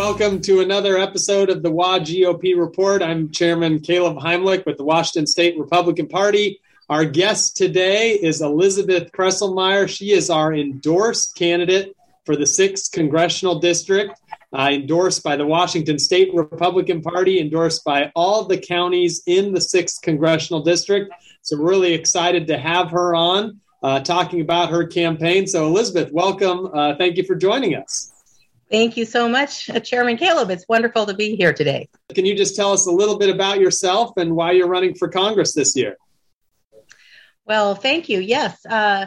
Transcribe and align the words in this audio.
Welcome 0.00 0.40
to 0.42 0.60
another 0.60 0.96
episode 0.96 1.50
of 1.50 1.62
the 1.62 1.70
WA 1.70 1.98
GOP 1.98 2.58
Report. 2.58 3.02
I'm 3.02 3.30
Chairman 3.30 3.80
Caleb 3.80 4.16
Heimlich 4.16 4.64
with 4.64 4.78
the 4.78 4.82
Washington 4.82 5.26
State 5.26 5.58
Republican 5.58 6.08
Party. 6.08 6.58
Our 6.88 7.04
guest 7.04 7.54
today 7.54 8.12
is 8.12 8.40
Elizabeth 8.40 9.12
Kreiselmaier. 9.12 9.86
She 9.90 10.12
is 10.12 10.30
our 10.30 10.54
endorsed 10.54 11.36
candidate 11.36 11.94
for 12.24 12.34
the 12.34 12.46
6th 12.46 12.90
Congressional 12.92 13.58
District, 13.58 14.18
uh, 14.54 14.70
endorsed 14.72 15.22
by 15.22 15.36
the 15.36 15.44
Washington 15.44 15.98
State 15.98 16.30
Republican 16.32 17.02
Party, 17.02 17.38
endorsed 17.38 17.84
by 17.84 18.10
all 18.16 18.46
the 18.46 18.56
counties 18.56 19.22
in 19.26 19.52
the 19.52 19.60
6th 19.60 20.00
Congressional 20.00 20.62
District. 20.62 21.12
So, 21.42 21.58
really 21.58 21.92
excited 21.92 22.46
to 22.46 22.56
have 22.56 22.90
her 22.90 23.14
on 23.14 23.60
uh, 23.82 24.00
talking 24.00 24.40
about 24.40 24.70
her 24.70 24.86
campaign. 24.86 25.46
So, 25.46 25.66
Elizabeth, 25.66 26.10
welcome. 26.10 26.70
Uh, 26.72 26.94
thank 26.96 27.18
you 27.18 27.24
for 27.24 27.34
joining 27.34 27.74
us. 27.74 28.09
Thank 28.70 28.96
you 28.96 29.04
so 29.04 29.28
much, 29.28 29.68
uh, 29.68 29.80
Chairman 29.80 30.16
Caleb. 30.16 30.50
It's 30.50 30.64
wonderful 30.68 31.04
to 31.06 31.14
be 31.14 31.34
here 31.34 31.52
today. 31.52 31.88
Can 32.14 32.24
you 32.24 32.36
just 32.36 32.54
tell 32.54 32.72
us 32.72 32.86
a 32.86 32.90
little 32.90 33.18
bit 33.18 33.28
about 33.28 33.58
yourself 33.58 34.12
and 34.16 34.36
why 34.36 34.52
you're 34.52 34.68
running 34.68 34.94
for 34.94 35.08
Congress 35.08 35.54
this 35.54 35.74
year? 35.74 35.96
Well, 37.46 37.74
thank 37.74 38.08
you. 38.08 38.20
Yes, 38.20 38.64
uh, 38.64 39.06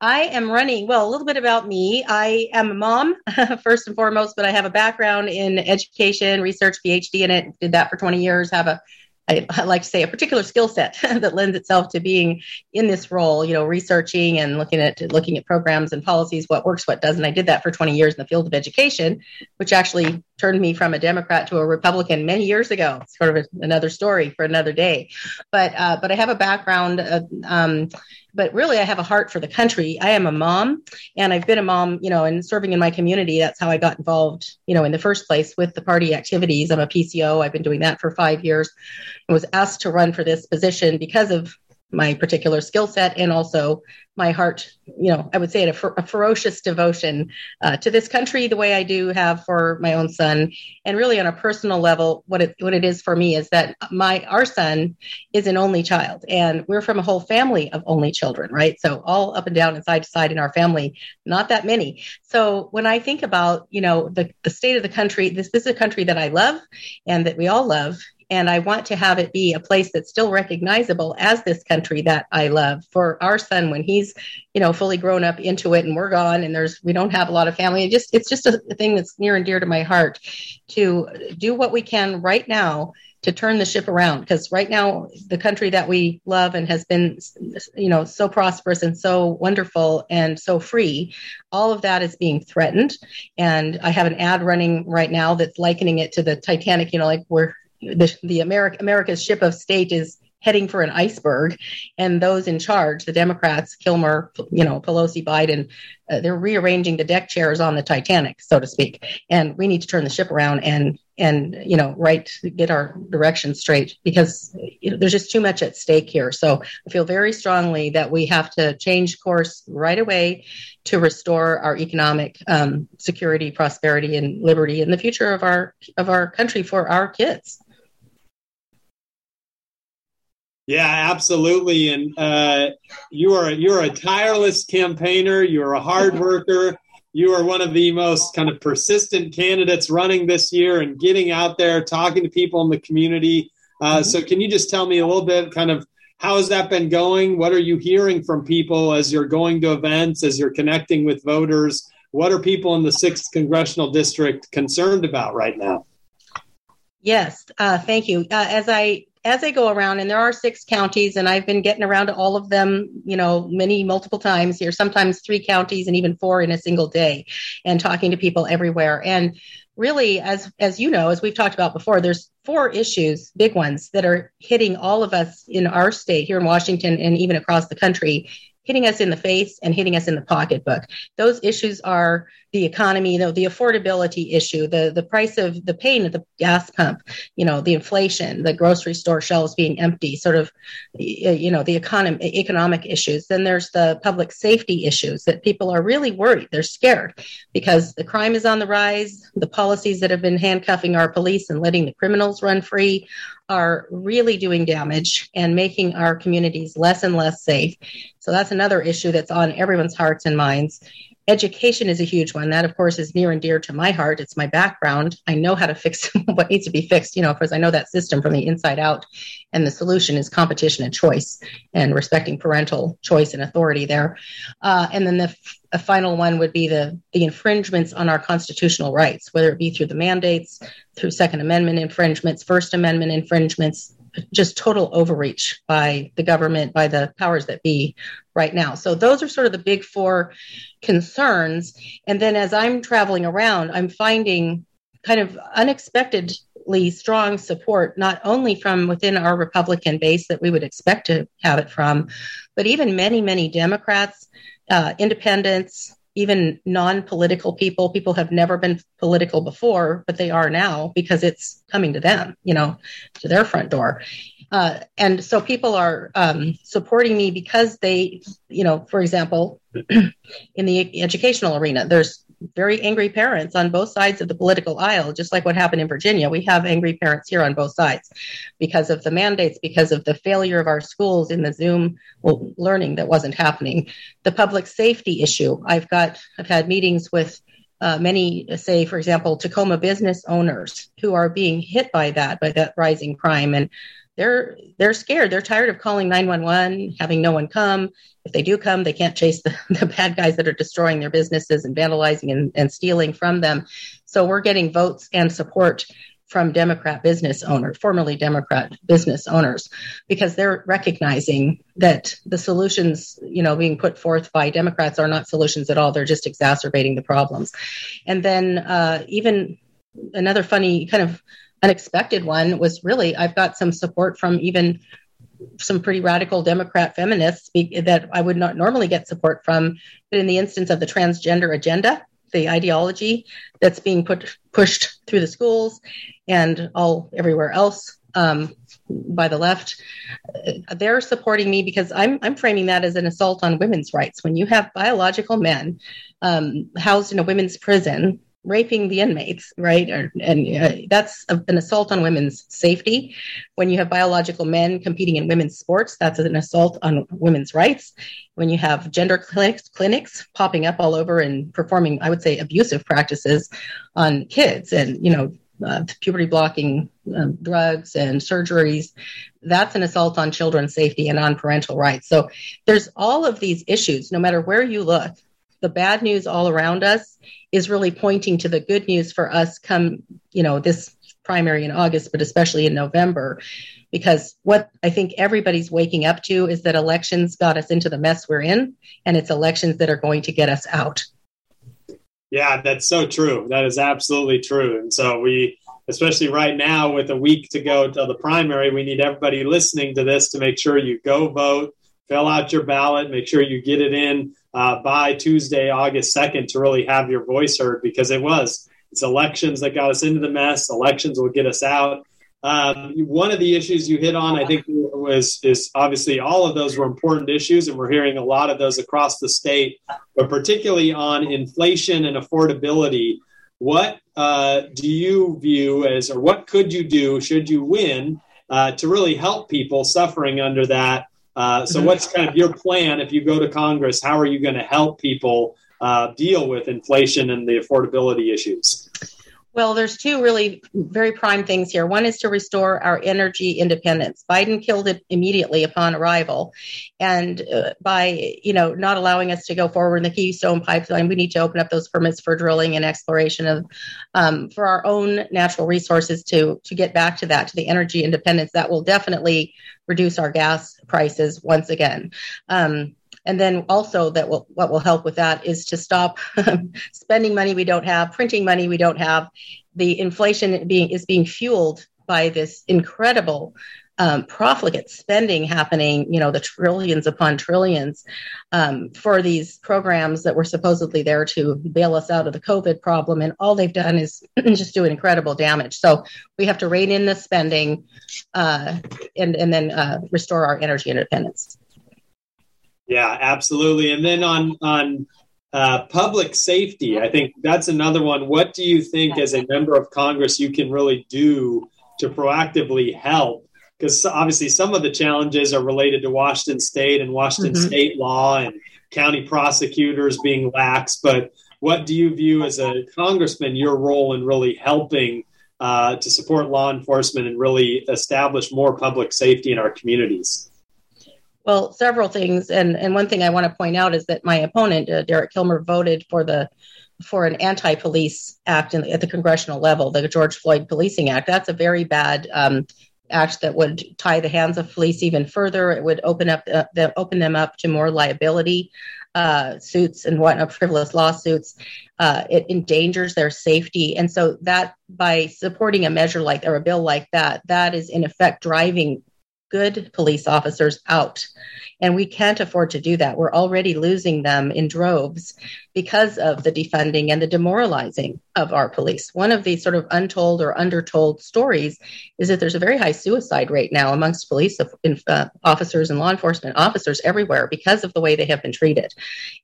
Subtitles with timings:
[0.00, 0.86] I am running.
[0.86, 2.02] Well, a little bit about me.
[2.08, 3.16] I am a mom,
[3.62, 7.58] first and foremost, but I have a background in education, research, PhD in it.
[7.60, 8.50] Did that for 20 years.
[8.52, 8.80] Have a
[9.28, 12.42] I, I like to say a particular skill set that lends itself to being
[12.72, 16.66] in this role, you know, researching and looking at looking at programs and policies, what
[16.66, 17.24] works, what doesn't.
[17.24, 19.20] I did that for 20 years in the field of education,
[19.56, 22.98] which actually turned me from a Democrat to a Republican many years ago.
[23.02, 25.10] It's sort of a, another story for another day.
[25.50, 27.88] But uh, but I have a background uh, um,
[28.34, 29.98] but really I have a heart for the country.
[30.00, 30.82] I am a mom
[31.16, 33.38] and I've been a mom, you know, and serving in my community.
[33.38, 36.70] That's how I got involved, you know, in the first place with the party activities.
[36.70, 37.44] I'm a PCO.
[37.44, 38.70] I've been doing that for five years.
[39.28, 41.56] I was asked to run for this position because of
[41.94, 43.82] my particular skill set and also
[44.16, 48.06] my heart, you know, I would say it a, a ferocious devotion uh, to this
[48.06, 50.52] country, the way I do have for my own son,
[50.84, 53.76] and really on a personal level, what it what it is for me is that
[53.90, 54.96] my our son
[55.32, 58.80] is an only child, and we're from a whole family of only children, right?
[58.80, 62.04] So all up and down and side to side in our family, not that many.
[62.22, 65.66] So when I think about you know the the state of the country, this, this
[65.66, 66.60] is a country that I love
[67.06, 67.96] and that we all love,
[68.34, 72.02] and I want to have it be a place that's still recognizable as this country
[72.02, 74.12] that I love for our son when he's,
[74.54, 77.28] you know, fully grown up into it and we're gone and there's we don't have
[77.28, 77.84] a lot of family.
[77.84, 80.18] It just it's just a thing that's near and dear to my heart
[80.68, 81.06] to
[81.38, 82.92] do what we can right now
[83.22, 86.84] to turn the ship around because right now the country that we love and has
[86.84, 87.18] been
[87.74, 91.14] you know so prosperous and so wonderful and so free
[91.50, 92.92] all of that is being threatened
[93.38, 96.98] and i have an ad running right now that's likening it to the titanic you
[96.98, 101.56] know like we're the, the America, America's ship of state is heading for an iceberg
[101.96, 105.70] and those in charge the democrats kilmer you know pelosi biden
[106.10, 109.04] uh, they're rearranging the deck chairs on the titanic so to speak.
[109.30, 112.98] And we need to turn the ship around and and you know right get our
[113.08, 116.32] direction straight because you know, there's just too much at stake here.
[116.32, 120.44] So i feel very strongly that we have to change course right away
[120.84, 126.10] to restore our economic um, security prosperity and liberty and the future of our of
[126.10, 127.63] our country for our kids
[130.66, 131.92] yeah, absolutely.
[131.92, 132.70] And uh,
[133.10, 135.42] you are you're a tireless campaigner.
[135.42, 136.76] You're a hard worker.
[137.12, 141.30] You are one of the most kind of persistent candidates running this year and getting
[141.30, 143.52] out there, talking to people in the community.
[143.80, 144.02] Uh, mm-hmm.
[144.02, 145.86] So, can you just tell me a little bit, kind of,
[146.18, 147.38] how has that been going?
[147.38, 151.22] What are you hearing from people as you're going to events, as you're connecting with
[151.22, 151.88] voters?
[152.10, 155.86] What are people in the sixth congressional district concerned about right now?
[157.02, 158.20] Yes, uh, thank you.
[158.20, 161.62] Uh, as I as I go around, and there are six counties, and I've been
[161.62, 165.86] getting around to all of them, you know, many multiple times here, sometimes three counties
[165.86, 167.24] and even four in a single day,
[167.64, 169.02] and talking to people everywhere.
[169.04, 169.38] And
[169.76, 173.90] really, as as you know, as we've talked about before, there's four issues, big ones,
[173.90, 177.68] that are hitting all of us in our state here in Washington and even across
[177.68, 178.28] the country
[178.64, 180.84] hitting us in the face and hitting us in the pocketbook.
[181.16, 186.04] Those issues are the economy, the, the affordability issue, the, the price of the pain
[186.04, 187.02] at the gas pump,
[187.34, 190.52] you know, the inflation, the grocery store shelves being empty, sort of,
[190.94, 193.26] you know, the economy, economic issues.
[193.26, 196.48] Then there's the public safety issues that people are really worried.
[196.52, 197.20] They're scared
[197.52, 199.28] because the crime is on the rise.
[199.34, 203.08] The policies that have been handcuffing our police and letting the criminals run free
[203.48, 207.76] are really doing damage and making our communities less and less safe.
[208.18, 210.80] So that's another issue that's on everyone's hearts and minds.
[211.26, 212.50] Education is a huge one.
[212.50, 214.20] That, of course, is near and dear to my heart.
[214.20, 215.16] It's my background.
[215.26, 217.70] I know how to fix what needs to be fixed, you know, because I know
[217.70, 219.06] that system from the inside out.
[219.52, 221.40] And the solution is competition and choice
[221.72, 224.18] and respecting parental choice and authority there.
[224.60, 225.34] Uh, and then the
[225.78, 229.86] final one would be the, the infringements on our constitutional rights, whether it be through
[229.86, 230.60] the mandates,
[230.94, 233.93] through Second Amendment infringements, First Amendment infringements,
[234.32, 237.94] just total overreach by the government, by the powers that be
[238.34, 238.74] right now.
[238.74, 240.32] So those are sort of the big four
[240.82, 241.74] concerns.
[242.06, 244.66] And then as I'm traveling around, I'm finding
[245.04, 250.62] kind of unexpectedly strong support, not only from within our Republican base that we would
[250.62, 252.08] expect to have it from,
[252.56, 254.28] but even many, many Democrats
[254.70, 260.92] uh, independents, even non-political people people have never been political before but they are now
[260.94, 262.76] because it's coming to them you know
[263.14, 264.02] to their front door.
[264.52, 270.12] Uh, and so people are um, supporting me because they you know for example in
[270.54, 272.23] the educational arena there's
[272.54, 275.88] very angry parents on both sides of the political aisle, just like what happened in
[275.88, 276.28] Virginia.
[276.28, 278.10] We have angry parents here on both sides
[278.58, 282.96] because of the mandates, because of the failure of our schools in the Zoom learning
[282.96, 283.88] that wasn't happening.
[284.22, 285.62] The public safety issue.
[285.66, 287.40] I've got, I've had meetings with
[287.80, 292.50] uh, many, say, for example, Tacoma business owners who are being hit by that, by
[292.52, 293.54] that rising crime.
[293.54, 293.68] And
[294.16, 295.30] they're they're scared.
[295.30, 297.90] They're tired of calling 911, having no one come.
[298.24, 301.10] If they do come, they can't chase the, the bad guys that are destroying their
[301.10, 303.66] businesses and vandalizing and, and stealing from them.
[304.06, 305.84] So we're getting votes and support
[306.26, 309.68] from Democrat business owners, formerly Democrat business owners,
[310.08, 315.28] because they're recognizing that the solutions, you know, being put forth by Democrats are not
[315.28, 315.92] solutions at all.
[315.92, 317.52] They're just exacerbating the problems.
[318.06, 319.58] And then uh, even
[320.12, 321.22] another funny kind of
[321.64, 324.80] unexpected one was really I've got some support from even
[325.58, 329.76] some pretty radical Democrat feminists that I would not normally get support from.
[330.10, 333.26] But in the instance of the transgender agenda, the ideology
[333.60, 335.80] that's being put pushed through the schools
[336.28, 338.54] and all everywhere else um,
[338.88, 339.80] by the left,
[340.34, 344.22] uh, they're supporting me because I'm I'm framing that as an assault on women's rights.
[344.22, 345.80] When you have biological men
[346.20, 349.90] um, housed in a women's prison raping the inmates, right?
[349.90, 353.14] Or, and uh, that's a, an assault on women's safety.
[353.54, 357.92] When you have biological men competing in women's sports, that's an assault on women's rights.
[358.34, 362.38] When you have gender clinics, clinics popping up all over and performing, I would say,
[362.38, 363.48] abusive practices
[363.96, 365.32] on kids, and you know,
[365.64, 368.92] uh, puberty blocking um, drugs and surgeries,
[369.42, 372.08] that's an assault on children's safety and on parental rights.
[372.08, 372.28] So
[372.66, 375.12] there's all of these issues, no matter where you look.
[375.60, 377.18] The bad news all around us
[377.52, 380.02] is really pointing to the good news for us come,
[380.32, 383.40] you know, this primary in August, but especially in November.
[383.90, 387.98] Because what I think everybody's waking up to is that elections got us into the
[387.98, 388.74] mess we're in,
[389.06, 391.04] and it's elections that are going to get us out.
[392.30, 393.46] Yeah, that's so true.
[393.50, 394.80] That is absolutely true.
[394.80, 398.82] And so we, especially right now with a week to go till the primary, we
[398.82, 401.76] need everybody listening to this to make sure you go vote,
[402.08, 406.46] fill out your ballot, make sure you get it in uh, by Tuesday, August 2nd,
[406.48, 408.68] to really have your voice heard because it was.
[408.92, 410.70] It's elections that got us into the mess.
[410.70, 412.06] Elections will get us out.
[412.44, 416.54] Um, one of the issues you hit on, I think, was is obviously all of
[416.54, 419.80] those were important issues, and we're hearing a lot of those across the state,
[420.14, 423.16] but particularly on inflation and affordability.
[423.58, 428.20] What uh, do you view as, or what could you do should you win
[428.50, 431.06] uh, to really help people suffering under that
[431.36, 434.02] uh, so, what's kind of your plan if you go to Congress?
[434.02, 438.83] How are you going to help people uh, deal with inflation and the affordability issues?
[439.54, 441.86] Well, there's two really very prime things here.
[441.86, 444.24] One is to restore our energy independence.
[444.28, 446.52] Biden killed it immediately upon arrival,
[446.98, 451.06] and uh, by you know not allowing us to go forward in the Keystone Pipeline,
[451.06, 453.66] we need to open up those permits for drilling and exploration of
[454.12, 458.02] um, for our own natural resources to to get back to that to the energy
[458.02, 458.50] independence.
[458.54, 459.54] That will definitely
[459.86, 462.10] reduce our gas prices once again.
[462.48, 466.18] Um, and then also that will what will help with that is to stop
[466.92, 469.28] spending money we don't have, printing money we don't have.
[469.76, 473.54] The inflation being is being fueled by this incredible
[473.98, 478.04] um, profligate spending happening, you know, the trillions upon trillions
[478.50, 482.82] um, for these programs that were supposedly there to bail us out of the COVID
[482.82, 483.22] problem.
[483.22, 485.78] And all they've done is just do incredible damage.
[485.78, 486.04] So
[486.38, 487.84] we have to rein in the spending
[488.34, 488.78] uh,
[489.16, 491.56] and, and then uh, restore our energy independence.
[492.86, 493.92] Yeah, absolutely.
[493.92, 495.06] And then on, on,
[495.52, 498.26] uh, public safety, I think that's another one.
[498.26, 502.92] What do you think, as a member of Congress, you can really do to proactively
[502.92, 503.48] help
[503.78, 507.66] because obviously some of the challenges are related to Washington State and Washington mm-hmm.
[507.66, 508.54] State law and
[508.90, 510.96] county prosecutors being lax.
[511.02, 515.24] But what do you view as a congressman your role in really helping
[515.60, 520.50] uh, to support law enforcement and really establish more public safety in our communities?
[521.44, 524.36] Well, several things, and and one thing I want to point out is that my
[524.36, 526.48] opponent, uh, Derek Kilmer, voted for the
[527.02, 531.26] for an anti-police act in, at the congressional level, the George Floyd Policing Act.
[531.26, 532.66] That's a very bad um,
[533.10, 535.70] act that would tie the hands of police even further.
[535.70, 538.70] It would open up uh, the, open them up to more liability
[539.14, 541.56] uh, suits and whatnot, frivolous lawsuits.
[541.98, 546.60] Uh, it endangers their safety, and so that by supporting a measure like or a
[546.60, 549.02] bill like that, that is in effect driving
[549.54, 551.28] good police officers out.
[551.80, 553.16] And we can't afford to do that.
[553.16, 555.34] We're already losing them in droves
[555.74, 559.14] because of the defunding and the demoralizing of our police.
[559.14, 561.78] One of the sort of untold or undertold stories
[562.18, 566.10] is that there's a very high suicide rate now amongst police uh, officers and law
[566.10, 568.92] enforcement officers everywhere because of the way they have been treated.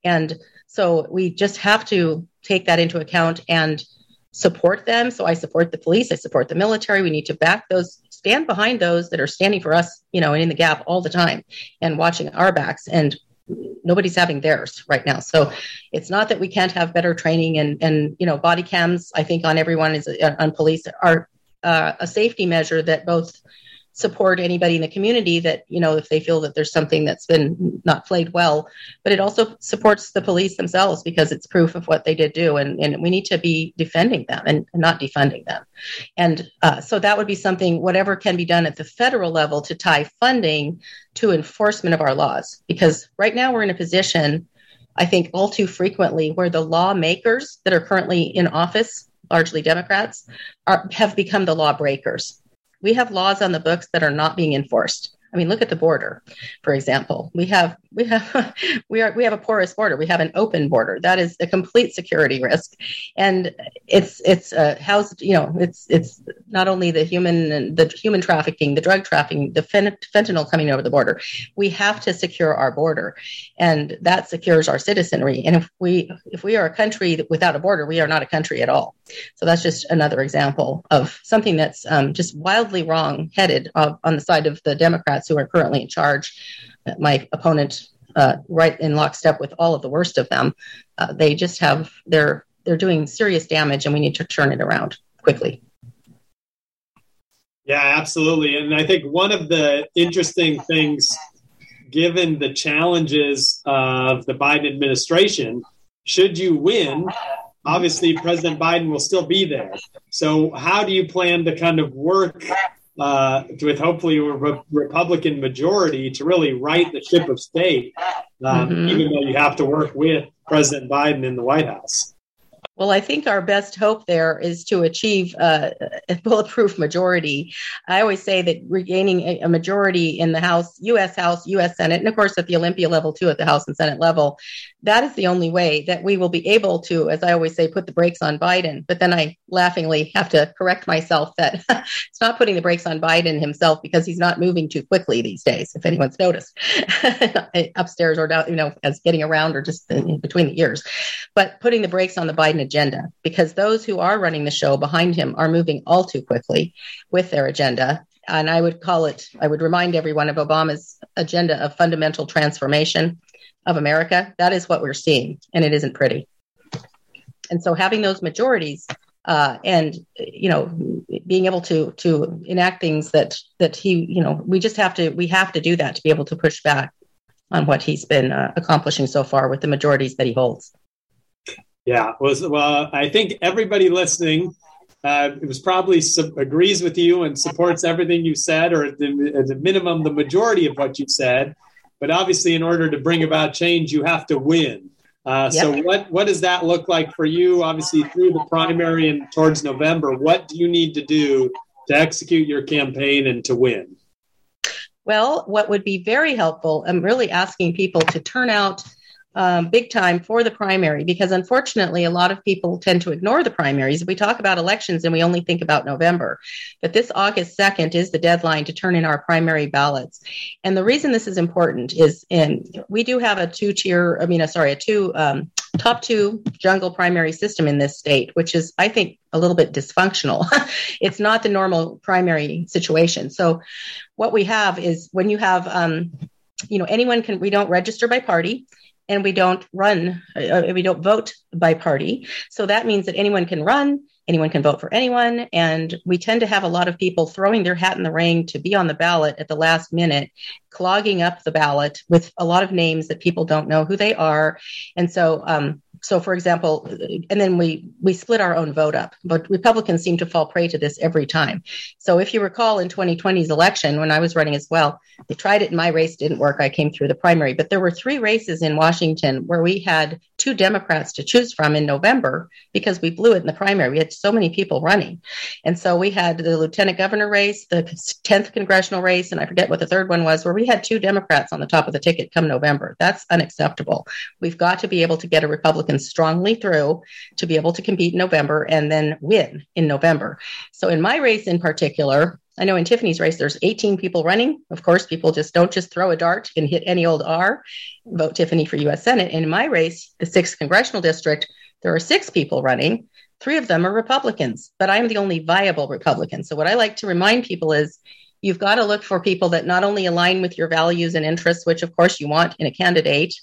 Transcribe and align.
And 0.02 0.37
so 0.67 1.07
we 1.09 1.31
just 1.31 1.59
have 1.59 1.85
to 1.85 2.26
take 2.43 2.67
that 2.67 2.81
into 2.81 2.99
account 2.99 3.43
and 3.49 3.81
support 4.33 4.87
them. 4.87 5.11
So 5.11 5.25
I 5.26 5.35
support 5.35 5.73
the 5.73 5.79
police, 5.79 6.12
I 6.12 6.17
support 6.17 6.49
the 6.49 6.55
military. 6.55 7.02
We 7.02 7.11
need 7.11 7.26
to 7.26 7.35
back 7.35 7.69
those, 7.69 8.00
stand 8.21 8.47
behind 8.47 8.81
those 8.81 9.09
that 9.11 9.21
are 9.21 9.27
standing 9.27 9.62
for 9.62 9.73
us, 9.73 10.03
you 10.12 10.21
know, 10.21 10.35
and 10.35 10.43
in 10.43 10.50
the 10.50 10.61
gap 10.65 10.83
all 10.87 11.00
the 11.00 11.09
time 11.23 11.43
and 11.81 11.97
watching 11.97 12.29
our 12.41 12.53
backs. 12.53 12.87
And 12.87 13.17
nobody's 13.83 14.15
having 14.15 14.41
theirs 14.41 14.85
right 14.93 15.05
now. 15.07 15.21
So 15.21 15.50
it's 15.93 16.11
not 16.11 16.29
that 16.29 16.39
we 16.39 16.49
can't 16.49 16.73
have 16.73 16.93
better 16.93 17.15
training 17.15 17.59
and 17.59 17.83
and 17.87 17.97
you 18.21 18.27
know 18.27 18.37
body 18.37 18.62
cams. 18.62 19.11
I 19.21 19.23
think 19.29 19.45
on 19.45 19.57
everyone 19.57 19.95
is 19.95 20.07
uh, 20.07 20.37
on 20.39 20.53
police 20.53 20.85
are 21.03 21.29
uh, 21.62 21.93
a 21.99 22.07
safety 22.07 22.47
measure 22.47 22.83
that 22.83 23.07
both 23.07 23.31
support 23.93 24.41
anybody 24.41 24.77
in 24.77 24.83
the 24.83 24.89
community 24.89 25.41
that 25.41 25.65
you 25.69 25.81
know 25.81 25.97
if 25.97 26.09
they 26.09 26.21
feel 26.21 26.41
that 26.41 26.55
there's 26.55 26.73
something 26.73 27.05
that's 27.05 27.27
been 27.27 27.81
not 27.85 28.07
played 28.07 28.33
well. 28.33 28.69
But 29.03 29.13
it 29.13 29.21
also 29.21 29.57
supports 29.61 30.13
the 30.13 30.23
police 30.23 30.57
themselves 30.57 31.03
because 31.03 31.33
it's 31.33 31.47
proof 31.47 31.75
of 31.75 31.87
what 31.87 32.05
they 32.05 32.15
did 32.15 32.33
do. 32.33 32.57
And, 32.57 32.79
and 32.81 33.03
we 33.03 33.11
need 33.11 33.25
to 33.27 33.39
be 33.39 33.75
defending 33.77 34.27
them 34.29 34.43
and, 34.47 34.67
not 34.75 35.01
defunding 35.01 35.45
them. 35.47 35.65
And 36.17 36.51
uh, 36.63 36.81
so 36.81 36.99
that 36.99 37.19
would 37.19 37.27
be 37.27 37.35
something 37.35 37.83
whatever 37.83 38.17
can 38.17 38.37
be 38.37 38.45
done 38.45 38.67
at 38.67 38.77
the 38.77 38.85
federal 38.85 39.31
level 39.31 39.61
to 39.63 39.75
tie 39.75 40.05
funding 40.21 40.81
to 41.15 41.33
enforcement 41.33 41.95
of 41.95 42.01
our 42.01 42.15
laws. 42.15 42.63
Because 42.69 43.09
right 43.19 43.35
now 43.35 43.53
we're 43.53 43.63
in 43.63 43.71
a 43.71 43.75
position 43.75 44.47
i 44.97 45.07
think 45.07 45.31
all 45.33 45.49
too 45.49 45.67
frequently 45.67 46.31
where 46.33 46.51
the 46.51 46.61
lawmakers 46.61 47.59
that 47.65 47.73
are 47.73 47.81
currently 47.81 48.23
in 48.23 48.47
office 48.49 49.09
largely 49.31 49.63
democrats 49.63 50.29
are, 50.67 50.89
have 50.93 51.15
become 51.15 51.45
the 51.45 51.55
lawbreakers 51.55 52.41
we 52.83 52.93
have 52.95 53.11
laws 53.11 53.43
on 53.43 53.53
the 53.53 53.61
books 53.61 53.89
that 53.93 54.03
are 54.03 54.11
not 54.11 54.37
being 54.37 54.53
enforced. 54.55 55.17
I 55.33 55.37
mean, 55.37 55.49
look 55.49 55.63
at 55.63 55.69
the 55.69 55.77
border, 55.77 56.23
for 56.63 56.75
example. 56.75 57.31
We 57.35 57.47
have 57.47 57.77
we 57.93 58.05
have 58.05 58.55
we 58.89 59.01
are 59.01 59.13
we 59.13 59.25
have 59.25 59.33
a 59.33 59.39
porous 59.39 59.73
border. 59.73 59.97
We 59.97 60.07
have 60.07 60.21
an 60.21 60.33
open 60.35 60.69
border. 60.69 60.99
That 61.01 61.19
is 61.19 61.37
a 61.41 61.47
complete 61.47 61.95
security 61.95 62.43
risk, 62.43 62.73
and 63.17 63.55
it's 63.87 64.21
it's 64.25 64.53
uh, 64.53 64.77
housed. 64.81 65.23
You 65.23 65.35
know, 65.35 65.55
it's 65.59 65.87
it's 65.89 66.21
not 66.50 66.69
only 66.69 66.90
the 66.90 67.04
human 67.04 67.75
the 67.75 67.87
human 67.87 68.21
trafficking, 68.21 68.75
the 68.75 68.80
drug 68.80 69.04
trafficking, 69.04 69.52
the 69.52 69.62
fentanyl 69.62 70.50
coming 70.50 70.71
over 70.71 70.83
the 70.83 70.90
border. 70.90 71.21
We 71.57 71.71
have 71.71 72.00
to 72.02 72.12
secure 72.12 72.54
our 72.54 72.73
border, 72.73 73.16
and 73.59 73.97
that 74.02 74.28
secures 74.28 74.69
our 74.69 74.78
citizenry. 74.78 75.42
And 75.45 75.57
if 75.57 75.71
we 75.78 76.11
if 76.26 76.45
we 76.45 76.57
are 76.57 76.66
a 76.66 76.75
country 76.75 77.26
without 77.30 77.57
a 77.57 77.61
border, 77.61 77.87
we 77.87 78.00
are 78.00 78.09
not 78.09 78.23
a 78.23 78.26
country 78.26 78.62
at 78.62 78.69
all. 78.69 78.95
So 79.37 79.47
that's 79.47 79.62
just 79.62 79.87
another 79.90 80.21
example 80.21 80.85
of 80.90 81.19
something 81.25 81.57
that's 81.57 81.85
um, 81.87 82.14
just 82.14 82.37
wildly 82.37 82.83
wrong 82.83 83.30
headed 83.35 83.71
uh, 83.75 83.95
on 84.04 84.14
the 84.14 84.21
side 84.21 84.47
of 84.47 84.61
the 84.64 84.75
Democrats 84.75 85.28
who 85.28 85.38
are 85.38 85.47
currently 85.47 85.83
in 85.83 85.88
charge 85.88 86.71
my 86.99 87.28
opponent 87.33 87.88
uh, 88.16 88.37
right 88.49 88.78
in 88.80 88.97
lockstep 88.97 89.40
with 89.40 89.54
all 89.59 89.75
of 89.75 89.83
the 89.83 89.88
worst 89.88 90.19
of 90.19 90.28
them. 90.28 90.54
Uh, 90.99 91.12
they 91.12 91.35
just 91.35 91.61
have 91.61 91.90
they're 92.07 92.45
they're 92.64 92.76
doing 92.76 93.07
serious 93.07 93.47
damage, 93.47 93.87
and 93.87 93.95
we 93.95 94.00
need 94.00 94.16
to 94.16 94.25
turn 94.25 94.52
it 94.52 94.61
around 94.61 94.99
quickly. 95.23 95.62
Yeah, 97.71 97.99
absolutely. 97.99 98.57
And 98.57 98.75
I 98.75 98.85
think 98.85 99.05
one 99.05 99.31
of 99.31 99.49
the 99.49 99.87
interesting 99.95 100.61
things, 100.62 101.09
given 101.89 102.41
the 102.41 102.53
challenges 102.53 103.62
of 103.65 104.27
the 104.27 104.35
Biden 104.35 104.67
administration, 104.67 105.62
should 106.03 106.37
you 106.37 106.57
win, 106.57 107.07
obviously 107.65 108.15
President 108.15 108.59
Biden 108.59 108.91
will 108.91 108.99
still 108.99 109.25
be 109.25 109.45
there. 109.45 109.73
So, 110.11 110.50
how 110.50 110.83
do 110.83 110.91
you 110.91 111.07
plan 111.07 111.45
to 111.45 111.57
kind 111.57 111.79
of 111.79 111.93
work 111.93 112.45
uh, 112.99 113.45
with 113.62 113.79
hopefully 113.79 114.19
a 114.19 114.23
re- 114.23 114.62
Republican 114.73 115.41
majority 115.41 116.11
to 116.11 116.25
really 116.25 116.55
right 116.55 116.91
the 116.91 117.00
ship 117.00 117.29
of 117.29 117.39
state, 117.39 117.95
um, 118.45 118.69
mm-hmm. 118.69 118.89
even 118.89 119.12
though 119.12 119.21
you 119.21 119.37
have 119.37 119.55
to 119.55 119.65
work 119.65 119.95
with 119.95 120.29
President 120.49 120.91
Biden 120.91 121.25
in 121.25 121.37
the 121.37 121.45
White 121.45 121.67
House. 121.67 122.17
Well, 122.81 122.91
I 122.91 123.01
think 123.01 123.27
our 123.27 123.43
best 123.43 123.77
hope 123.77 124.07
there 124.07 124.39
is 124.39 124.65
to 124.65 124.85
achieve 124.85 125.35
uh, 125.39 125.73
a 126.09 126.15
bulletproof 126.25 126.79
majority. 126.79 127.53
I 127.87 128.01
always 128.01 128.23
say 128.23 128.41
that 128.41 128.57
regaining 128.71 129.21
a, 129.21 129.41
a, 129.41 129.49
majority 129.51 130.19
in 130.19 130.33
the 130.33 130.41
House, 130.41 130.79
U.S. 130.81 131.15
House, 131.15 131.47
U.S. 131.47 131.77
Senate, 131.77 131.99
and 131.99 132.09
of 132.09 132.17
course 132.17 132.39
at 132.39 132.47
the 132.47 132.57
Olympia 132.57 132.89
level 132.89 133.13
too, 133.13 133.29
at 133.29 133.37
the 133.37 133.45
House 133.45 133.69
and 133.69 133.77
Senate 133.77 134.01
level, 134.01 134.39
that 134.83 135.05
is 135.05 135.15
the 135.15 135.27
only 135.27 135.51
way 135.51 135.83
that 135.83 136.03
we 136.03 136.17
will 136.17 136.29
be 136.29 136.47
able 136.49 136.81
to, 136.81 137.11
as 137.11 137.23
I 137.23 137.33
always 137.33 137.55
say, 137.55 137.69
put 137.69 137.87
the 137.87 137.93
brakes 137.93 138.23
on 138.23 138.39
Biden. 138.39 138.87
But 138.87 138.99
then 138.99 139.13
I 139.13 139.37
laughingly 139.49 140.11
have 140.15 140.29
to 140.31 140.53
correct 140.57 140.87
myself 140.87 141.35
that 141.37 141.63
it's 141.69 142.21
not 142.21 142.39
putting 142.39 142.55
the 142.55 142.63
brakes 142.63 142.87
on 142.87 143.01
Biden 143.01 143.41
himself 143.41 143.83
because 143.83 144.07
he's 144.07 144.19
not 144.19 144.41
moving 144.41 144.69
too 144.69 144.83
quickly 144.83 145.21
these 145.21 145.43
days. 145.43 145.73
If 145.75 145.85
anyone's 145.85 146.19
noticed, 146.19 146.59
upstairs 147.77 148.19
or 148.19 148.27
down, 148.27 148.49
you 148.49 148.57
know, 148.57 148.73
as 148.83 149.01
getting 149.01 149.23
around 149.23 149.55
or 149.55 149.63
just 149.63 149.89
between 149.89 150.47
the 150.47 150.61
ears, 150.61 150.83
but 151.35 151.61
putting 151.61 151.83
the 151.83 151.89
brakes 151.89 152.17
on 152.17 152.27
the 152.27 152.35
Biden 152.35 152.61
agenda 152.61 153.09
because 153.23 153.55
those 153.55 153.85
who 153.85 153.99
are 153.99 154.19
running 154.19 154.45
the 154.45 154.51
show 154.51 154.77
behind 154.77 155.15
him 155.15 155.35
are 155.37 155.49
moving 155.49 155.83
all 155.87 156.05
too 156.05 156.23
quickly 156.23 156.75
with 157.11 157.31
their 157.31 157.47
agenda. 157.47 158.05
And 158.29 158.49
I 158.49 158.61
would 158.61 158.81
call 158.81 159.07
it, 159.07 159.29
I 159.41 159.49
would 159.49 159.61
remind 159.61 159.95
everyone 159.95 160.29
of 160.29 160.37
Obama's 160.37 160.99
agenda 161.17 161.57
of 161.57 161.77
fundamental 161.77 162.27
transformation 162.27 163.19
of 163.67 163.76
America. 163.76 164.35
That 164.38 164.52
is 164.52 164.69
what 164.69 164.83
we're 164.83 164.95
seeing, 164.95 165.38
and 165.52 165.64
it 165.64 165.73
isn't 165.73 165.95
pretty. 165.95 166.29
And 167.50 167.62
so 167.62 167.75
having 167.75 168.02
those 168.02 168.23
majorities 168.23 168.87
uh, 169.25 169.59
and 169.64 169.95
you 170.17 170.49
know 170.49 170.71
being 171.26 171.47
able 171.47 171.61
to 171.62 171.93
to 171.93 172.43
enact 172.47 172.81
things 172.81 173.11
that 173.11 173.38
that 173.59 173.76
he 173.76 174.07
you 174.07 174.23
know 174.23 174.43
we 174.47 174.59
just 174.59 174.76
have 174.76 174.95
to 174.95 175.11
we 175.11 175.26
have 175.26 175.52
to 175.52 175.61
do 175.61 175.76
that 175.76 175.97
to 175.97 176.02
be 176.02 176.11
able 176.11 176.25
to 176.25 176.37
push 176.37 176.62
back 176.62 176.93
on 177.50 177.67
what 177.67 177.83
he's 177.83 178.05
been 178.05 178.33
uh, 178.33 178.52
accomplishing 178.57 179.07
so 179.07 179.25
far 179.25 179.49
with 179.49 179.61
the 179.61 179.69
majorities 179.69 180.17
that 180.17 180.26
he 180.26 180.33
holds. 180.33 180.73
Yeah, 181.85 182.12
was 182.21 182.47
well. 182.47 182.88
I 182.93 183.09
think 183.09 183.38
everybody 183.43 183.88
listening 183.88 184.55
uh, 185.02 185.31
it 185.40 185.47
was 185.47 185.59
probably 185.59 186.02
agrees 186.37 186.83
with 186.83 186.99
you 186.99 187.23
and 187.23 187.38
supports 187.38 187.85
everything 187.85 188.25
you 188.25 188.35
said, 188.35 188.73
or 188.73 188.85
at 188.85 188.99
the, 188.99 189.33
at 189.35 189.47
the 189.47 189.55
minimum, 189.55 190.02
the 190.02 190.12
majority 190.12 190.67
of 190.67 190.76
what 190.76 190.99
you 190.99 191.07
said. 191.09 191.57
But 192.00 192.11
obviously, 192.11 192.54
in 192.54 192.62
order 192.62 192.90
to 192.90 192.99
bring 192.99 193.23
about 193.23 193.52
change, 193.52 193.92
you 193.92 194.04
have 194.04 194.26
to 194.26 194.38
win. 194.38 194.90
Uh, 195.26 195.50
yep. 195.52 195.62
So, 195.62 195.83
what 195.83 196.11
what 196.11 196.26
does 196.26 196.40
that 196.40 196.64
look 196.64 196.88
like 196.88 197.14
for 197.14 197.26
you? 197.26 197.62
Obviously, 197.62 198.02
through 198.04 198.33
the 198.33 198.45
primary 198.49 199.09
and 199.09 199.30
towards 199.33 199.62
November, 199.62 200.14
what 200.14 200.49
do 200.49 200.57
you 200.57 200.66
need 200.66 200.95
to 200.95 201.04
do 201.04 201.50
to 201.88 201.95
execute 201.95 202.49
your 202.49 202.62
campaign 202.62 203.26
and 203.26 203.45
to 203.45 203.54
win? 203.54 203.97
Well, 205.04 205.45
what 205.47 205.69
would 205.69 205.85
be 205.85 206.02
very 206.02 206.35
helpful, 206.35 206.85
I'm 206.87 207.02
really 207.02 207.30
asking 207.30 207.75
people 207.75 208.00
to 208.00 208.21
turn 208.21 208.49
out 208.49 208.83
um, 209.35 209.69
big 209.69 209.91
time 209.91 210.21
for 210.21 210.43
the 210.43 210.51
primary 210.51 211.05
because 211.05 211.31
unfortunately 211.31 212.05
a 212.05 212.11
lot 212.11 212.31
of 212.31 212.45
people 212.45 212.79
tend 212.79 213.03
to 213.03 213.13
ignore 213.13 213.43
the 213.45 213.51
primaries. 213.51 214.05
We 214.05 214.15
talk 214.15 214.41
about 214.41 214.59
elections 214.59 215.05
and 215.05 215.13
we 215.13 215.23
only 215.23 215.41
think 215.41 215.63
about 215.63 215.85
november 215.85 216.39
but 216.83 216.93
this 216.93 217.13
august 217.15 217.59
2nd 217.59 217.95
is 217.95 218.11
the 218.11 218.19
deadline 218.19 218.65
to 218.65 218.73
turn 218.73 218.95
in 218.95 219.05
our 219.05 219.23
primary 219.23 219.67
ballots. 219.67 220.21
And 220.65 220.77
the 220.77 220.85
reason 220.85 221.13
this 221.13 221.27
is 221.27 221.39
important 221.39 221.93
is 221.93 222.25
in 222.31 222.65
we 222.89 223.05
do 223.05 223.19
have 223.19 223.39
a 223.39 223.47
two 223.47 223.73
tier 223.73 224.19
i 224.21 224.27
mean 224.27 224.41
uh, 224.41 224.47
sorry 224.47 224.73
a 224.73 224.77
two 224.77 225.13
um, 225.15 225.51
top 225.79 226.03
two 226.03 226.43
jungle 226.53 226.91
primary 226.91 227.33
system 227.33 227.69
in 227.69 227.79
this 227.79 227.99
state 227.99 228.31
which 228.35 228.55
is 228.55 228.73
i 228.79 228.89
think 228.89 229.19
a 229.33 229.39
little 229.39 229.57
bit 229.57 229.73
dysfunctional. 229.73 230.47
It's 231.01 231.21
not 231.21 231.43
the 231.43 231.49
normal 231.49 231.99
primary 232.03 232.67
situation. 232.69 233.31
So 233.31 233.63
what 234.17 234.33
we 234.33 234.45
have 234.45 234.79
is 234.79 235.09
when 235.13 235.31
you 235.31 235.39
have 235.39 235.67
um, 235.67 236.13
you 236.69 236.79
know 236.79 236.85
anyone 236.85 237.23
can 237.23 237.41
we 237.41 237.51
don't 237.51 237.71
register 237.71 238.07
by 238.07 238.21
party 238.21 238.67
and 239.11 239.25
we 239.25 239.33
don't 239.33 239.67
run, 239.75 240.23
uh, 240.37 240.62
we 240.73 240.83
don't 240.83 241.02
vote 241.02 241.35
by 241.55 241.75
party. 241.75 242.29
So 242.49 242.64
that 242.67 242.87
means 242.87 243.07
that 243.07 243.17
anyone 243.17 243.45
can 243.45 243.64
run, 243.64 244.05
anyone 244.29 244.50
can 244.50 244.62
vote 244.62 244.81
for 244.81 244.95
anyone. 244.95 245.49
And 245.52 245.99
we 246.07 246.17
tend 246.17 246.40
to 246.43 246.47
have 246.47 246.62
a 246.62 246.69
lot 246.69 246.87
of 246.87 246.97
people 246.97 247.26
throwing 247.26 247.64
their 247.64 247.75
hat 247.75 247.97
in 247.97 248.05
the 248.05 248.12
ring 248.12 248.47
to 248.47 248.61
be 248.61 248.76
on 248.76 248.87
the 248.87 248.95
ballot 248.95 249.35
at 249.38 249.49
the 249.49 249.57
last 249.57 249.93
minute, 249.93 250.31
clogging 250.71 251.23
up 251.23 251.43
the 251.43 251.50
ballot 251.50 252.00
with 252.09 252.33
a 252.38 252.45
lot 252.45 252.62
of 252.62 252.71
names 252.71 253.09
that 253.09 253.19
people 253.19 253.45
don't 253.45 253.69
know 253.69 253.85
who 253.85 253.97
they 253.97 254.14
are. 254.14 254.59
And 254.97 255.11
so, 255.11 255.43
um, 255.45 255.83
so 256.02 256.21
for 256.21 256.35
example 256.35 256.87
and 257.30 257.40
then 257.40 257.57
we 257.57 257.90
we 258.00 258.12
split 258.12 258.40
our 258.40 258.54
own 258.54 258.73
vote 258.73 258.95
up 258.95 259.14
but 259.25 259.49
republicans 259.50 260.02
seem 260.02 260.16
to 260.16 260.26
fall 260.26 260.47
prey 260.47 260.69
to 260.69 260.78
this 260.78 260.99
every 261.00 261.26
time. 261.26 261.62
So 261.99 262.19
if 262.19 262.33
you 262.35 262.40
recall 262.40 262.78
in 262.78 262.88
2020's 262.88 263.50
election 263.50 264.00
when 264.00 264.11
i 264.11 264.21
was 264.21 264.37
running 264.37 264.54
as 264.54 264.69
well 264.71 265.00
they 265.28 265.35
tried 265.35 265.62
it 265.62 265.71
in 265.71 265.76
my 265.76 265.88
race 265.88 266.16
didn't 266.16 266.38
work 266.38 266.57
i 266.61 266.69
came 266.69 266.90
through 266.90 267.09
the 267.09 267.14
primary. 267.14 267.54
But 267.54 267.71
there 267.71 267.80
were 267.80 267.90
three 267.90 268.19
races 268.19 268.62
in 268.62 268.76
washington 268.76 269.47
where 269.47 269.62
we 269.62 269.80
had 269.80 270.21
two 270.38 270.54
democrats 270.54 271.12
to 271.14 271.25
choose 271.25 271.52
from 271.52 271.76
in 271.76 271.87
november 271.87 272.49
because 272.73 273.00
we 273.00 273.11
blew 273.11 273.33
it 273.33 273.40
in 273.40 273.47
the 273.47 273.52
primary. 273.52 273.90
We 273.90 273.99
had 273.99 274.12
so 274.12 274.33
many 274.33 274.50
people 274.50 274.80
running. 274.80 275.21
And 275.64 275.78
so 275.78 275.97
we 275.97 276.11
had 276.11 276.38
the 276.38 276.57
lieutenant 276.57 276.99
governor 276.99 277.28
race 277.28 277.66
the 277.66 277.83
10th 278.25 278.52
congressional 278.52 279.02
race 279.02 279.33
and 279.33 279.40
i 279.40 279.47
forget 279.47 279.69
what 279.69 279.80
the 279.80 279.87
third 279.87 280.09
one 280.09 280.25
was 280.25 280.45
where 280.45 280.54
we 280.54 280.66
had 280.66 280.83
two 280.83 280.99
democrats 280.99 281.52
on 281.52 281.61
the 281.61 281.66
top 281.66 281.87
of 281.87 281.92
the 281.92 281.99
ticket 281.99 282.33
come 282.33 282.49
november. 282.49 282.97
That's 282.99 283.25
unacceptable. 283.30 284.07
We've 284.40 284.59
got 284.59 284.78
to 284.80 284.88
be 284.88 285.02
able 285.02 285.16
to 285.19 285.26
get 285.26 285.45
a 285.45 285.49
republican 285.49 285.90
strongly 285.99 286.55
through 286.55 287.03
to 287.37 287.47
be 287.47 287.57
able 287.57 287.73
to 287.73 287.83
compete 287.83 288.13
in 288.13 288.19
November 288.19 288.65
and 288.69 288.91
then 288.91 289.17
win 289.21 289.65
in 289.75 289.87
November. 289.87 290.39
So 290.73 290.89
in 290.89 291.01
my 291.01 291.17
race 291.17 291.47
in 291.47 291.59
particular, 291.59 292.39
I 292.59 292.65
know 292.65 292.77
in 292.77 292.85
Tiffany's 292.85 293.21
race, 293.21 293.39
there's 293.39 293.57
18 293.63 293.97
people 293.97 294.23
running. 294.23 294.61
Of 294.71 294.83
course, 294.83 295.07
people 295.07 295.33
just 295.33 295.55
don't 295.55 295.71
just 295.71 295.91
throw 295.91 296.11
a 296.11 296.17
dart 296.17 296.51
and 296.57 296.69
hit 296.69 296.83
any 296.85 297.07
old 297.07 297.23
R, 297.23 297.63
vote 298.05 298.35
Tiffany 298.35 298.67
for 298.67 298.77
US 298.77 299.03
Senate. 299.03 299.33
In 299.33 299.49
my 299.49 299.65
race, 299.65 300.15
the 300.19 300.27
sixth 300.27 300.59
congressional 300.59 301.01
district, 301.01 301.49
there 301.83 301.95
are 301.95 302.01
six 302.01 302.29
people 302.29 302.63
running. 302.63 303.09
Three 303.41 303.57
of 303.57 303.67
them 303.67 303.87
are 303.87 303.93
Republicans, 303.93 304.73
but 304.79 304.91
I'm 304.91 305.09
the 305.09 305.17
only 305.17 305.39
viable 305.39 305.89
Republican. 305.89 306.45
So, 306.45 306.55
what 306.55 306.67
I 306.67 306.75
like 306.75 306.97
to 306.97 307.07
remind 307.07 307.45
people 307.45 307.73
is 307.73 307.99
you've 308.43 308.59
got 308.59 308.75
to 308.75 308.85
look 308.85 309.03
for 309.03 309.21
people 309.21 309.49
that 309.51 309.67
not 309.67 309.85
only 309.85 310.05
align 310.05 310.43
with 310.43 310.59
your 310.59 310.69
values 310.69 311.15
and 311.15 311.25
interests, 311.25 311.65
which 311.65 311.83
of 311.83 311.97
course 311.97 312.21
you 312.21 312.29
want 312.29 312.55
in 312.59 312.67
a 312.67 312.71
candidate. 312.71 313.35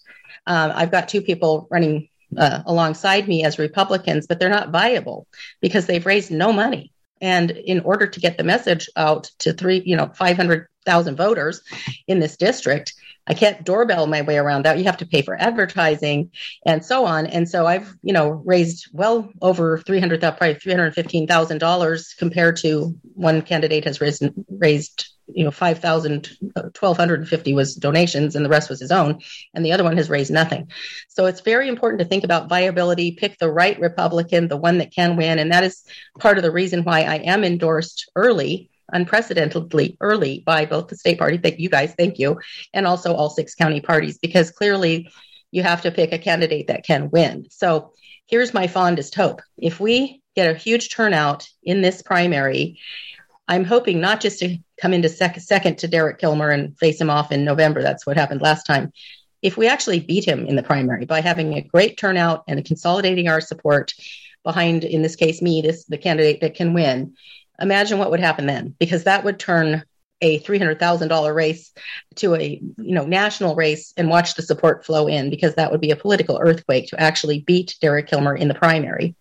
Um, 0.45 0.71
I've 0.75 0.91
got 0.91 1.09
two 1.09 1.21
people 1.21 1.67
running 1.71 2.09
uh, 2.35 2.61
alongside 2.65 3.27
me 3.27 3.43
as 3.43 3.59
Republicans, 3.59 4.27
but 4.27 4.39
they're 4.39 4.49
not 4.49 4.71
viable 4.71 5.27
because 5.61 5.85
they've 5.85 6.05
raised 6.05 6.31
no 6.31 6.51
money. 6.51 6.91
And 7.21 7.51
in 7.51 7.79
order 7.81 8.07
to 8.07 8.19
get 8.19 8.37
the 8.37 8.43
message 8.43 8.89
out 8.95 9.31
to 9.39 9.53
three, 9.53 9.81
you 9.85 9.95
know, 9.95 10.11
500,000 10.15 11.15
voters 11.15 11.61
in 12.07 12.19
this 12.19 12.37
district, 12.37 12.93
I 13.27 13.33
can't 13.33 13.65
doorbell 13.65 14.07
my 14.07 14.21
way 14.21 14.37
around 14.37 14.63
that. 14.63 14.77
You 14.77 14.85
have 14.85 14.97
to 14.97 15.05
pay 15.05 15.21
for 15.21 15.35
advertising 15.39 16.31
and 16.65 16.83
so 16.83 17.05
on. 17.05 17.27
And 17.27 17.49
so 17.49 17.65
I've, 17.65 17.93
you 18.01 18.13
know, 18.13 18.29
raised 18.29 18.87
well 18.93 19.29
over 19.41 19.79
300, 19.79 20.21
probably 20.21 20.55
$315,000 20.55 22.17
compared 22.17 22.57
to 22.57 22.95
one 23.15 23.41
candidate 23.41 23.83
has 23.85 23.99
raised, 23.99 24.23
raised 24.49 25.09
you 25.27 25.43
know 25.43 25.51
5000 25.51 26.37
1250 26.53 27.51
uh, 27.51 27.55
was 27.55 27.75
donations 27.75 28.35
and 28.35 28.45
the 28.45 28.49
rest 28.49 28.69
was 28.69 28.79
his 28.79 28.91
own 28.91 29.19
and 29.53 29.65
the 29.65 29.71
other 29.71 29.83
one 29.83 29.97
has 29.97 30.09
raised 30.09 30.31
nothing. 30.31 30.69
So 31.09 31.25
it's 31.25 31.41
very 31.41 31.67
important 31.67 31.99
to 31.99 32.05
think 32.05 32.23
about 32.23 32.49
viability 32.49 33.11
pick 33.11 33.37
the 33.37 33.51
right 33.51 33.79
republican 33.79 34.47
the 34.47 34.57
one 34.57 34.77
that 34.79 34.93
can 34.93 35.15
win 35.15 35.39
and 35.39 35.51
that 35.51 35.63
is 35.63 35.83
part 36.19 36.37
of 36.37 36.43
the 36.43 36.51
reason 36.51 36.83
why 36.83 37.01
i 37.01 37.15
am 37.15 37.43
endorsed 37.43 38.09
early 38.15 38.69
unprecedentedly 38.93 39.97
early 39.99 40.43
by 40.45 40.65
both 40.65 40.87
the 40.87 40.95
state 40.95 41.17
party 41.17 41.37
thank 41.37 41.59
you 41.59 41.69
guys 41.69 41.93
thank 41.97 42.19
you 42.19 42.39
and 42.73 42.87
also 42.87 43.13
all 43.13 43.29
six 43.29 43.53
county 43.55 43.81
parties 43.81 44.17
because 44.17 44.51
clearly 44.51 45.09
you 45.51 45.63
have 45.63 45.81
to 45.81 45.91
pick 45.91 46.11
a 46.11 46.19
candidate 46.19 46.67
that 46.67 46.85
can 46.85 47.09
win. 47.09 47.47
So 47.49 47.93
here's 48.27 48.53
my 48.53 48.67
fondest 48.67 49.15
hope. 49.15 49.41
If 49.57 49.79
we 49.79 50.21
get 50.35 50.53
a 50.53 50.57
huge 50.57 50.93
turnout 50.93 51.47
in 51.63 51.81
this 51.81 52.01
primary 52.01 52.79
I'm 53.47 53.63
hoping 53.63 54.01
not 54.01 54.19
just 54.19 54.39
to 54.39 54.57
come 54.81 54.93
into 54.93 55.09
sec- 55.09 55.39
second 55.39 55.77
to 55.79 55.87
Derek 55.87 56.19
Kilmer 56.19 56.49
and 56.49 56.77
face 56.77 56.99
him 56.99 57.09
off 57.09 57.31
in 57.31 57.45
November. 57.45 57.81
That's 57.81 58.05
what 58.05 58.17
happened 58.17 58.41
last 58.41 58.65
time. 58.65 58.91
If 59.41 59.55
we 59.55 59.67
actually 59.67 59.99
beat 59.99 60.25
him 60.25 60.45
in 60.45 60.55
the 60.55 60.63
primary 60.63 61.05
by 61.05 61.21
having 61.21 61.53
a 61.53 61.61
great 61.61 61.97
turnout 61.97 62.43
and 62.47 62.63
consolidating 62.65 63.27
our 63.27 63.39
support 63.39 63.93
behind, 64.43 64.83
in 64.83 65.01
this 65.01 65.15
case, 65.15 65.41
me, 65.41 65.61
this 65.61 65.85
the 65.85 65.97
candidate 65.97 66.41
that 66.41 66.55
can 66.55 66.73
win, 66.73 67.15
imagine 67.59 67.99
what 67.99 68.11
would 68.11 68.19
happen 68.19 68.45
then, 68.45 68.75
because 68.79 69.05
that 69.05 69.23
would 69.23 69.39
turn 69.39 69.83
a 70.21 70.39
$300,000 70.39 71.35
race 71.35 71.71
to 72.15 72.35
a 72.35 72.59
you 72.77 72.95
know 72.95 73.05
national 73.05 73.55
race 73.55 73.93
and 73.97 74.09
watch 74.09 74.33
the 74.33 74.41
support 74.41 74.85
flow 74.85 75.07
in 75.07 75.29
because 75.29 75.55
that 75.55 75.71
would 75.71 75.81
be 75.81 75.91
a 75.91 75.95
political 75.95 76.39
earthquake 76.41 76.87
to 76.87 76.99
actually 76.99 77.41
beat 77.41 77.75
Derek 77.81 78.07
Kilmer 78.07 78.35
in 78.35 78.47
the 78.47 78.55
primary 78.55 79.15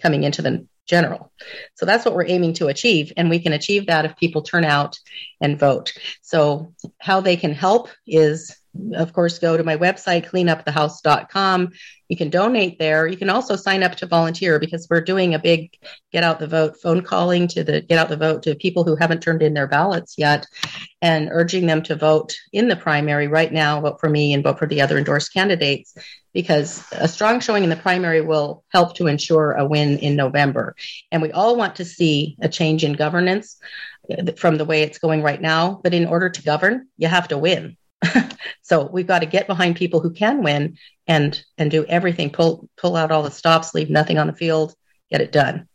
coming 0.00 0.24
into 0.24 0.42
the 0.42 0.66
general. 0.86 1.32
So 1.74 1.86
that's 1.86 2.04
what 2.04 2.14
we're 2.14 2.26
aiming 2.26 2.54
to 2.54 2.68
achieve. 2.68 3.12
And 3.16 3.30
we 3.30 3.38
can 3.38 3.52
achieve 3.52 3.86
that 3.86 4.04
if 4.04 4.16
people 4.16 4.42
turn 4.42 4.64
out 4.64 4.98
and 5.40 5.58
vote. 5.58 5.92
So, 6.22 6.74
how 6.98 7.20
they 7.20 7.36
can 7.36 7.52
help 7.52 7.88
is 8.06 8.56
of 8.94 9.12
course, 9.12 9.38
go 9.38 9.56
to 9.56 9.64
my 9.64 9.76
website, 9.76 10.28
cleanupthehouse.com. 10.28 11.70
You 12.08 12.16
can 12.16 12.30
donate 12.30 12.78
there. 12.78 13.06
You 13.06 13.16
can 13.16 13.30
also 13.30 13.56
sign 13.56 13.82
up 13.82 13.96
to 13.96 14.06
volunteer 14.06 14.58
because 14.58 14.86
we're 14.88 15.02
doing 15.02 15.34
a 15.34 15.38
big 15.38 15.76
get 16.10 16.24
out 16.24 16.38
the 16.38 16.46
vote 16.46 16.76
phone 16.82 17.02
calling 17.02 17.48
to 17.48 17.64
the 17.64 17.82
get 17.82 17.98
out 17.98 18.08
the 18.08 18.16
vote 18.16 18.42
to 18.44 18.54
people 18.54 18.84
who 18.84 18.96
haven't 18.96 19.22
turned 19.22 19.42
in 19.42 19.54
their 19.54 19.66
ballots 19.66 20.14
yet 20.16 20.46
and 21.00 21.28
urging 21.32 21.66
them 21.66 21.82
to 21.82 21.96
vote 21.96 22.34
in 22.52 22.68
the 22.68 22.76
primary 22.76 23.28
right 23.28 23.52
now, 23.52 23.80
vote 23.80 24.00
for 24.00 24.08
me 24.08 24.32
and 24.32 24.44
vote 24.44 24.58
for 24.58 24.66
the 24.66 24.80
other 24.80 24.98
endorsed 24.98 25.32
candidates 25.32 25.94
because 26.32 26.84
a 26.92 27.08
strong 27.08 27.40
showing 27.40 27.64
in 27.64 27.70
the 27.70 27.76
primary 27.76 28.20
will 28.20 28.64
help 28.68 28.96
to 28.96 29.06
ensure 29.06 29.52
a 29.52 29.66
win 29.66 29.98
in 29.98 30.16
November. 30.16 30.74
And 31.10 31.20
we 31.20 31.32
all 31.32 31.56
want 31.56 31.76
to 31.76 31.84
see 31.84 32.36
a 32.40 32.48
change 32.48 32.84
in 32.84 32.94
governance 32.94 33.58
uh, 34.10 34.32
from 34.36 34.56
the 34.56 34.64
way 34.64 34.82
it's 34.82 34.98
going 34.98 35.22
right 35.22 35.40
now. 35.40 35.80
But 35.82 35.92
in 35.92 36.06
order 36.06 36.30
to 36.30 36.42
govern, 36.42 36.88
you 36.96 37.08
have 37.08 37.28
to 37.28 37.38
win. 37.38 37.76
so 38.62 38.86
we've 38.86 39.06
got 39.06 39.20
to 39.20 39.26
get 39.26 39.46
behind 39.46 39.76
people 39.76 40.00
who 40.00 40.10
can 40.10 40.42
win 40.42 40.76
and 41.06 41.44
and 41.58 41.70
do 41.70 41.84
everything. 41.84 42.30
Pull 42.30 42.68
pull 42.76 42.96
out 42.96 43.10
all 43.10 43.22
the 43.22 43.30
stops 43.30 43.74
leave 43.74 43.90
nothing 43.90 44.18
on 44.18 44.26
the 44.26 44.32
field 44.32 44.74
get 45.12 45.20
it 45.20 45.30
done. 45.30 45.68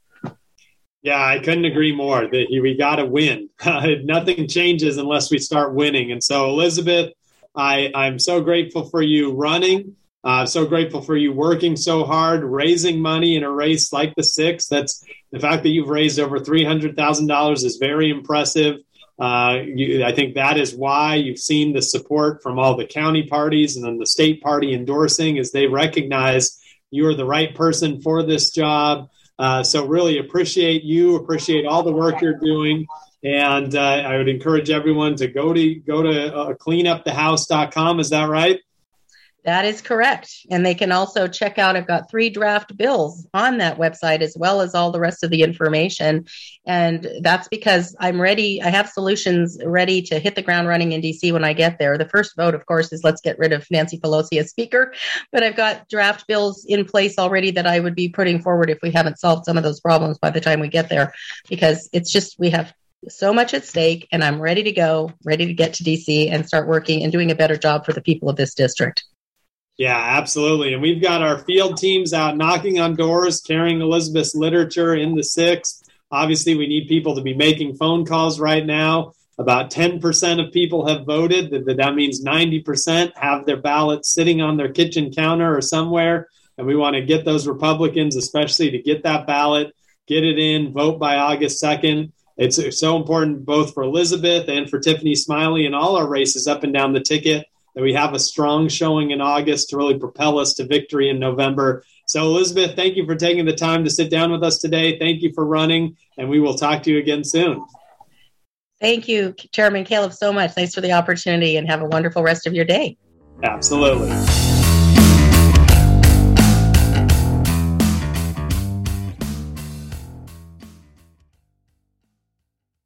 Yeah 1.04 1.24
i 1.24 1.40
couldn't 1.40 1.66
agree 1.66 1.96
more 1.96 2.22
that 2.28 2.48
we 2.50 2.76
got 2.76 2.98
to 2.98 3.06
win. 3.06 3.50
Nothing 3.66 4.48
changes 4.48 4.98
unless 4.98 5.32
we 5.32 5.38
start 5.38 5.74
winning. 5.74 6.12
And 6.12 6.24
so 6.24 6.50
elizabeth 6.50 7.14
i 7.56 7.92
i'm 7.96 8.20
so 8.20 8.42
grateful 8.42 8.90
for 8.90 9.02
you 9.02 9.34
running. 9.34 9.96
Uh, 10.24 10.46
so 10.46 10.66
grateful 10.66 11.02
for 11.02 11.16
you 11.16 11.32
working 11.32 11.78
so 11.78 12.04
hard 12.04 12.44
raising 12.44 13.00
money 13.00 13.38
in 13.38 13.44
a 13.44 13.50
race 13.50 13.94
like 13.94 14.14
the 14.16 14.24
six. 14.24 14.68
That's 14.68 15.06
the 15.32 15.40
fact 15.40 15.64
that 15.64 15.70
you've 15.70 15.88
raised 15.88 16.20
over 16.20 16.40
$300000 16.40 17.54
is 17.64 17.78
very 17.78 18.10
impressive 18.10 18.78
uh, 19.20 19.62
you, 19.66 20.04
I 20.04 20.12
think 20.12 20.36
that 20.36 20.58
is 20.58 20.76
why 20.76 21.16
you've 21.16 21.40
seen 21.40 21.74
the 21.74 21.82
support 21.82 22.44
from 22.44 22.60
all 22.60 22.78
the 22.78 22.86
county 22.86 23.24
parties 23.24 23.76
and 23.76 23.86
then 23.86 23.98
the 23.98 24.06
state 24.06 24.42
party 24.42 24.74
endorsing 24.74 25.40
as 25.40 25.52
they 25.52 25.66
recognize 25.66 26.60
you 26.92 27.08
are 27.08 27.16
the 27.16 27.26
right 27.26 27.54
person 27.56 28.02
for 28.02 28.24
this 28.24 28.52
job. 28.52 29.10
Uh, 29.40 29.64
so 29.64 29.86
really 29.86 30.20
appreciate 30.20 30.84
you, 30.84 31.16
appreciate 31.16 31.66
all 31.66 31.84
the 31.84 31.92
work 31.92 32.22
you're 32.22 32.40
doing. 32.40 32.86
And 33.24 33.76
uh, 33.76 33.82
I 33.82 34.18
would 34.18 34.30
encourage 34.30 34.70
everyone 34.70 35.16
to 35.16 35.28
go 35.28 35.52
to 35.52 35.76
go 35.76 36.04
to 36.04 36.36
uh, 36.36 36.54
cleanupthehouse.com. 36.54 38.00
Is 38.00 38.12
that 38.12 38.30
right? 38.30 38.60
That 39.46 39.64
is 39.64 39.82
correct. 39.82 40.46
And 40.52 40.66
they 40.66 40.76
can 40.76 40.92
also 40.92 41.26
check 41.26 41.58
out, 41.58 41.78
I've 41.78 41.88
got 41.88 42.10
three 42.10 42.30
draft 42.30 42.76
bills 42.76 43.26
on 43.34 43.60
that 43.60 43.78
website 43.78 44.20
as 44.20 44.36
well 44.38 44.60
as 44.60 44.76
all 44.76 44.92
the 44.92 45.00
rest 45.00 45.24
of 45.24 45.30
the 45.30 45.42
information. 45.42 46.26
And 46.66 47.08
that's 47.22 47.48
because 47.48 47.96
I'm 47.98 48.20
ready. 48.20 48.62
I 48.62 48.70
have 48.70 48.90
solutions 48.90 49.58
ready 49.64 50.02
to 50.02 50.20
hit 50.20 50.36
the 50.36 50.42
ground 50.42 50.68
running 50.68 50.92
in 50.92 51.02
DC 51.02 51.32
when 51.32 51.46
I 51.46 51.54
get 51.54 51.80
there. 51.80 51.98
The 51.98 52.10
first 52.10 52.36
vote, 52.36 52.56
of 52.56 52.66
course, 52.66 52.92
is 52.92 53.06
let's 53.06 53.22
get 53.22 53.40
rid 53.40 53.54
of 53.54 53.66
Nancy 53.72 53.98
Pelosi 53.98 54.38
as 54.38 54.50
Speaker. 54.50 54.94
But 55.32 55.44
I've 55.44 55.56
got 55.56 55.88
draft 55.88 56.28
bills 56.28 56.66
in 56.68 56.84
place 56.84 57.18
already 57.18 57.52
that 57.52 57.68
I 57.68 57.80
would 57.80 57.96
be 57.96 58.10
putting 58.10 58.42
forward 58.42 58.70
if 58.70 58.80
we 58.82 58.92
haven't 58.92 59.20
solved 59.20 59.46
some 59.46 59.56
of 59.56 59.64
those 59.64 59.80
problems 59.80 60.18
by 60.18 60.30
the 60.30 60.42
time 60.42 60.60
we 60.60 60.68
get 60.68 60.90
there, 60.90 61.14
because 61.48 61.90
it's 61.94 62.12
just, 62.12 62.38
we 62.38 62.50
have 62.50 62.74
so 63.08 63.32
much 63.32 63.54
at 63.54 63.64
stake 63.64 64.10
and 64.12 64.26
I'm 64.26 64.42
ready 64.42 64.64
to 64.64 64.74
go, 64.74 65.14
ready 65.24 65.46
to 65.46 65.54
get 65.54 65.76
to 65.76 65.86
DC 65.86 66.30
and 66.30 66.46
start 66.46 66.68
working 66.68 67.04
and 67.04 67.14
doing 67.14 67.32
a 67.32 67.36
better 67.36 67.56
job 67.56 67.86
for 67.86 67.94
the 67.94 68.02
people 68.02 68.30
of 68.30 68.36
this 68.36 68.54
district. 68.54 69.06
Yeah, 69.78 69.96
absolutely. 69.96 70.74
And 70.74 70.82
we've 70.82 71.02
got 71.02 71.22
our 71.22 71.38
field 71.40 71.78
teams 71.78 72.12
out 72.12 72.36
knocking 72.36 72.80
on 72.80 72.96
doors, 72.96 73.42
carrying 73.42 73.80
Elizabeth's 73.80 74.34
literature 74.34 74.96
in 74.96 75.14
the 75.14 75.24
sixth. 75.24 75.88
Obviously, 76.10 76.56
we 76.56 76.66
need 76.68 76.88
people 76.88 77.16
to 77.16 77.22
be 77.22 77.36
making 77.36 77.76
phone 77.76 78.04
calls 78.04 78.40
right 78.40 78.66
now. 78.66 79.14
About 79.38 79.70
10% 79.70 80.44
of 80.44 80.52
people 80.52 80.88
have 80.88 81.06
voted. 81.06 81.52
That 81.52 81.94
means 81.94 82.26
90% 82.26 83.16
have 83.16 83.46
their 83.46 83.62
ballots 83.62 84.12
sitting 84.12 84.42
on 84.42 84.58
their 84.58 84.72
kitchen 84.72 85.12
counter 85.12 85.56
or 85.56 85.62
somewhere. 85.62 86.28
And 86.58 86.66
we 86.66 86.76
want 86.76 86.96
to 86.96 87.06
get 87.06 87.24
those 87.24 87.48
Republicans, 87.48 88.16
especially 88.16 88.72
to 88.72 88.82
get 88.82 89.04
that 89.04 89.28
ballot, 89.28 89.76
get 90.08 90.24
it 90.24 90.40
in, 90.40 90.74
vote 90.74 90.98
by 90.98 91.18
August 91.18 91.64
2nd. 91.64 92.12
It's 92.36 92.80
so 92.80 92.98
important 92.98 93.46
both 93.46 93.76
for 93.76 93.84
Elizabeth 93.84 94.50
and 94.50 94.68
for 94.68 94.80
Tiffany 94.80 95.14
Smiley 95.14 95.68
and 95.68 95.76
all 95.76 95.98
our 95.98 96.08
races 96.08 96.48
up 96.48 96.64
and 96.64 96.74
down 96.74 96.94
the 96.94 97.00
ticket 97.00 97.46
that 97.78 97.84
we 97.84 97.94
have 97.94 98.16
a 98.16 98.20
strong 98.20 98.68
showing 98.68 99.12
in 99.12 99.22
August 99.22 99.70
to 99.70 99.78
really 99.78 100.00
propel 100.00 100.40
us 100.40 100.56
to 100.56 100.66
victory 100.66 101.10
in 101.10 101.20
November. 101.20 101.84
So, 102.08 102.24
Elizabeth, 102.24 102.76
thank 102.76 102.96
you 102.96 103.06
for 103.06 103.14
taking 103.14 103.46
the 103.46 103.54
time 103.54 103.84
to 103.84 103.90
sit 103.92 104.10
down 104.10 104.32
with 104.32 104.44
us 104.44 104.58
today. 104.58 104.98
Thank 104.98 105.22
you 105.22 105.32
for 105.32 105.46
running, 105.46 105.96
and 106.18 106.28
we 106.28 106.40
will 106.40 106.56
talk 106.56 106.82
to 106.84 106.92
you 106.92 106.98
again 106.98 107.24
soon. 107.24 107.64
Thank 108.82 109.08
you, 109.08 109.36
Chairman 109.52 109.84
Caleb, 109.84 110.14
so 110.14 110.34
much. 110.34 110.54
Thanks 110.54 110.74
for 110.74 110.82
the 110.82 110.94
opportunity, 110.94 111.58
and 111.58 111.70
have 111.70 111.84
a 111.84 111.88
wonderful 111.88 112.24
rest 112.24 112.48
of 112.48 112.56
your 112.56 112.66
day. 112.66 112.98
Absolutely. 113.44 114.10